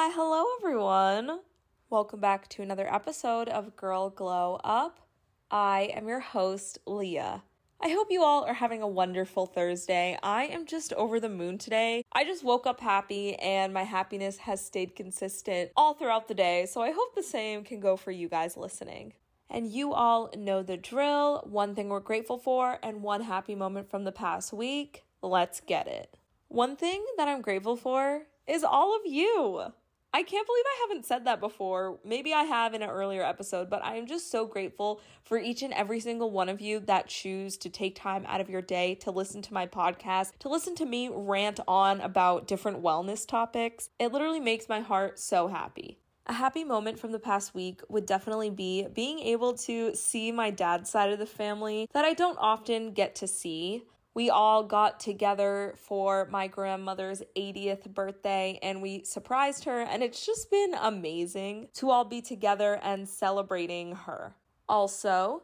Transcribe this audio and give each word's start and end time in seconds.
why, 0.00 0.08
hello 0.14 0.46
everyone. 0.58 1.40
Welcome 1.90 2.20
back 2.20 2.48
to 2.48 2.62
another 2.62 2.90
episode 2.90 3.50
of 3.50 3.76
Girl 3.76 4.08
Glow 4.08 4.58
Up. 4.64 4.98
I 5.50 5.92
am 5.94 6.08
your 6.08 6.20
host, 6.20 6.78
Leah. 6.86 7.42
I 7.82 7.88
hope 7.90 8.06
you 8.08 8.22
all 8.22 8.44
are 8.44 8.54
having 8.54 8.80
a 8.80 8.88
wonderful 8.88 9.44
Thursday. 9.44 10.18
I 10.22 10.44
am 10.44 10.64
just 10.64 10.94
over 10.94 11.20
the 11.20 11.28
moon 11.28 11.58
today. 11.58 12.02
I 12.12 12.24
just 12.24 12.42
woke 12.42 12.66
up 12.66 12.80
happy 12.80 13.34
and 13.34 13.74
my 13.74 13.82
happiness 13.82 14.38
has 14.38 14.64
stayed 14.64 14.96
consistent 14.96 15.70
all 15.76 15.92
throughout 15.92 16.28
the 16.28 16.34
day, 16.34 16.64
so 16.64 16.80
I 16.80 16.92
hope 16.92 17.14
the 17.14 17.22
same 17.22 17.62
can 17.62 17.78
go 17.78 17.98
for 17.98 18.10
you 18.10 18.26
guys 18.26 18.56
listening. 18.56 19.12
And 19.50 19.70
you 19.70 19.92
all 19.92 20.30
know 20.34 20.62
the 20.62 20.78
drill 20.78 21.46
one 21.46 21.74
thing 21.74 21.90
we're 21.90 22.00
grateful 22.00 22.38
for, 22.38 22.78
and 22.82 23.02
one 23.02 23.20
happy 23.20 23.54
moment 23.54 23.90
from 23.90 24.04
the 24.04 24.12
past 24.12 24.50
week. 24.50 25.04
Let's 25.20 25.60
get 25.60 25.86
it. 25.86 26.16
One 26.48 26.74
thing 26.74 27.04
that 27.18 27.28
I'm 27.28 27.42
grateful 27.42 27.76
for 27.76 28.22
is 28.46 28.64
all 28.64 28.96
of 28.96 29.02
you. 29.04 29.74
I 30.12 30.24
can't 30.24 30.46
believe 30.46 30.64
I 30.66 30.86
haven't 30.88 31.06
said 31.06 31.24
that 31.24 31.38
before. 31.38 32.00
Maybe 32.04 32.34
I 32.34 32.42
have 32.42 32.74
in 32.74 32.82
an 32.82 32.90
earlier 32.90 33.22
episode, 33.22 33.70
but 33.70 33.84
I 33.84 33.94
am 33.94 34.06
just 34.06 34.28
so 34.28 34.44
grateful 34.44 35.00
for 35.22 35.38
each 35.38 35.62
and 35.62 35.72
every 35.72 36.00
single 36.00 36.32
one 36.32 36.48
of 36.48 36.60
you 36.60 36.80
that 36.80 37.06
choose 37.06 37.56
to 37.58 37.68
take 37.68 37.94
time 37.94 38.24
out 38.26 38.40
of 38.40 38.50
your 38.50 38.60
day 38.60 38.96
to 38.96 39.12
listen 39.12 39.40
to 39.42 39.54
my 39.54 39.66
podcast, 39.66 40.32
to 40.40 40.48
listen 40.48 40.74
to 40.76 40.84
me 40.84 41.08
rant 41.12 41.60
on 41.68 42.00
about 42.00 42.48
different 42.48 42.82
wellness 42.82 43.26
topics. 43.26 43.90
It 44.00 44.12
literally 44.12 44.40
makes 44.40 44.68
my 44.68 44.80
heart 44.80 45.20
so 45.20 45.46
happy. 45.46 45.98
A 46.26 46.32
happy 46.32 46.64
moment 46.64 46.98
from 46.98 47.12
the 47.12 47.18
past 47.18 47.54
week 47.54 47.80
would 47.88 48.06
definitely 48.06 48.50
be 48.50 48.88
being 48.92 49.20
able 49.20 49.54
to 49.58 49.94
see 49.94 50.32
my 50.32 50.50
dad's 50.50 50.90
side 50.90 51.12
of 51.12 51.18
the 51.20 51.26
family 51.26 51.88
that 51.92 52.04
I 52.04 52.14
don't 52.14 52.38
often 52.40 52.92
get 52.92 53.14
to 53.16 53.28
see 53.28 53.84
we 54.14 54.28
all 54.30 54.64
got 54.64 54.98
together 54.98 55.74
for 55.76 56.26
my 56.30 56.46
grandmother's 56.48 57.22
80th 57.36 57.92
birthday 57.94 58.58
and 58.62 58.82
we 58.82 59.04
surprised 59.04 59.64
her, 59.64 59.80
and 59.80 60.02
it's 60.02 60.24
just 60.26 60.50
been 60.50 60.74
amazing 60.74 61.68
to 61.74 61.90
all 61.90 62.04
be 62.04 62.20
together 62.20 62.80
and 62.82 63.08
celebrating 63.08 63.94
her. 63.94 64.34
Also, 64.68 65.42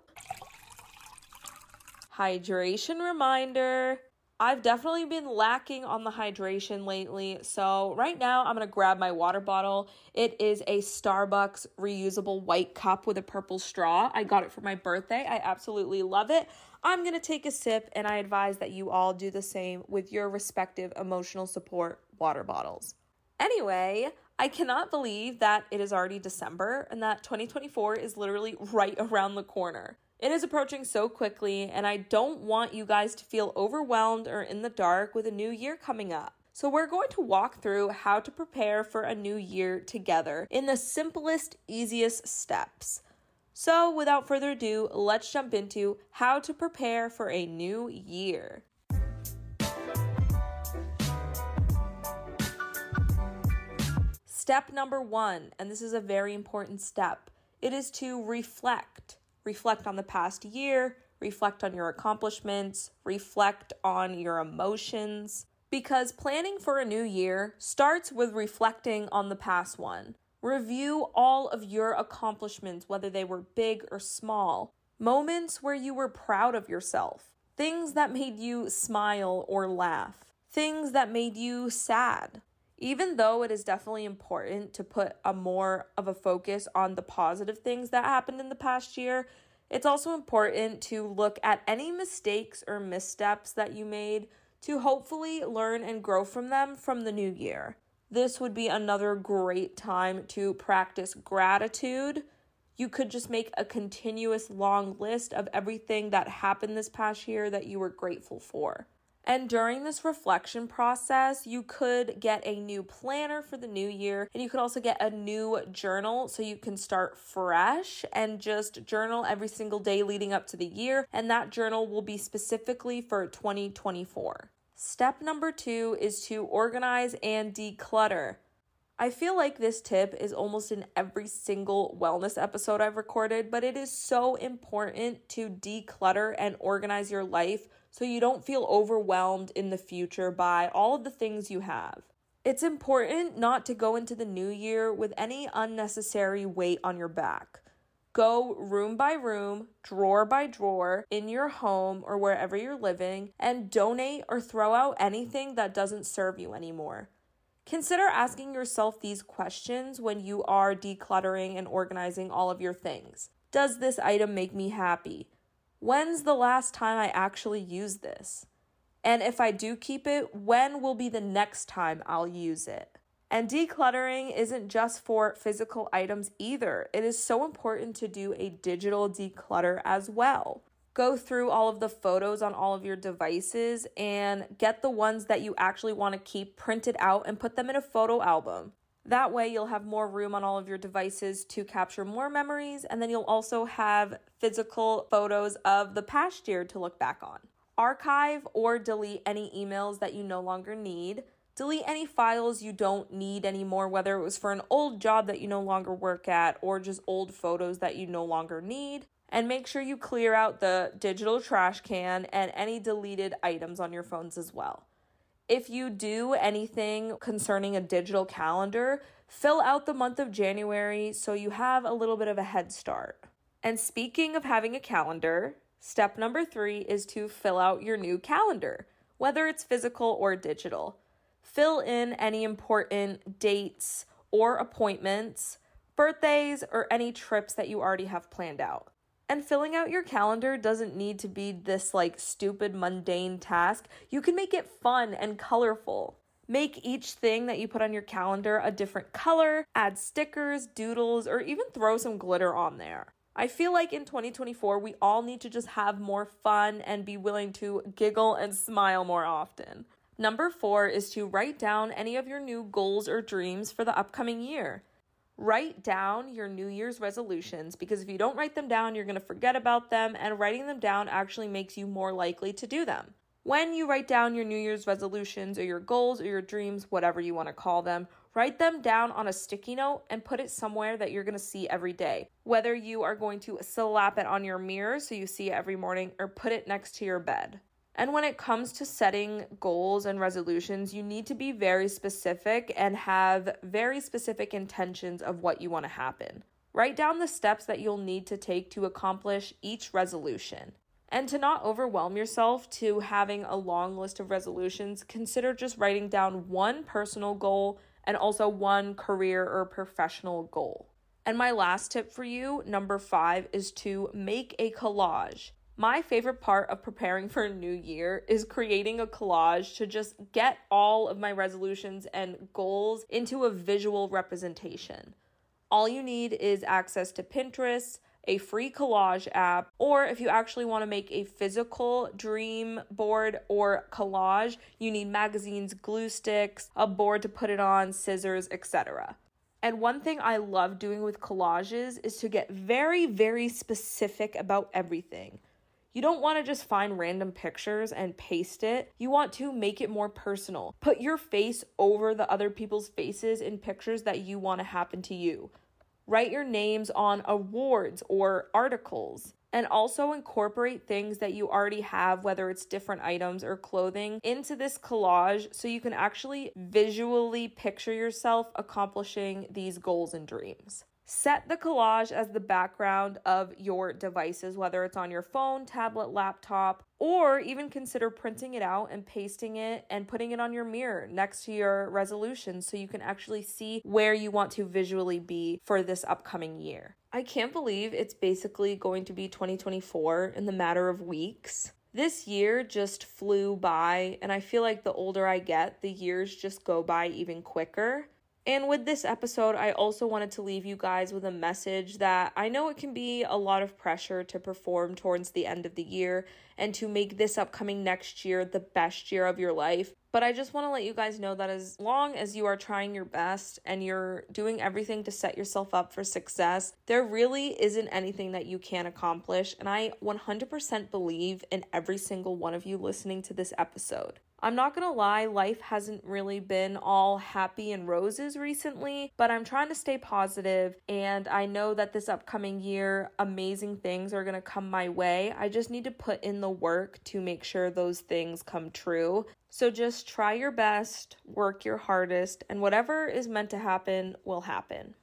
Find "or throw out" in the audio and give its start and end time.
154.31-154.97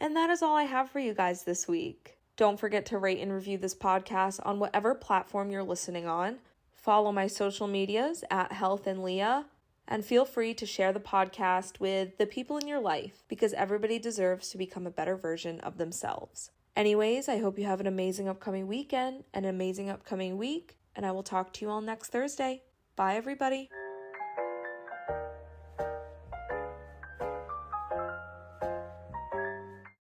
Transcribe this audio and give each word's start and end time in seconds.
And 0.00 0.14
that 0.14 0.30
is 0.30 0.42
all 0.42 0.54
I 0.54 0.62
have 0.62 0.90
for 0.90 1.00
you 1.00 1.12
guys 1.12 1.42
this 1.42 1.66
week. 1.66 2.13
Don't 2.36 2.58
forget 2.58 2.84
to 2.86 2.98
rate 2.98 3.20
and 3.20 3.32
review 3.32 3.58
this 3.58 3.76
podcast 3.76 4.40
on 4.44 4.58
whatever 4.58 4.94
platform 4.94 5.50
you're 5.50 5.62
listening 5.62 6.06
on. 6.06 6.38
Follow 6.72 7.12
my 7.12 7.28
social 7.28 7.68
medias 7.68 8.24
at 8.28 8.50
Health 8.50 8.88
and 8.88 9.04
Leah, 9.04 9.46
and 9.86 10.04
feel 10.04 10.24
free 10.24 10.52
to 10.54 10.66
share 10.66 10.92
the 10.92 10.98
podcast 10.98 11.78
with 11.78 12.18
the 12.18 12.26
people 12.26 12.58
in 12.58 12.66
your 12.66 12.80
life 12.80 13.22
because 13.28 13.52
everybody 13.52 14.00
deserves 14.00 14.48
to 14.48 14.58
become 14.58 14.84
a 14.84 14.90
better 14.90 15.16
version 15.16 15.60
of 15.60 15.78
themselves. 15.78 16.50
Anyways, 16.74 17.28
I 17.28 17.38
hope 17.38 17.56
you 17.56 17.66
have 17.66 17.80
an 17.80 17.86
amazing 17.86 18.28
upcoming 18.28 18.66
weekend, 18.66 19.22
an 19.32 19.44
amazing 19.44 19.88
upcoming 19.88 20.36
week, 20.36 20.76
and 20.96 21.06
I 21.06 21.12
will 21.12 21.22
talk 21.22 21.52
to 21.52 21.64
you 21.64 21.70
all 21.70 21.80
next 21.80 22.08
Thursday. 22.08 22.62
Bye, 22.96 23.14
everybody. 23.14 23.70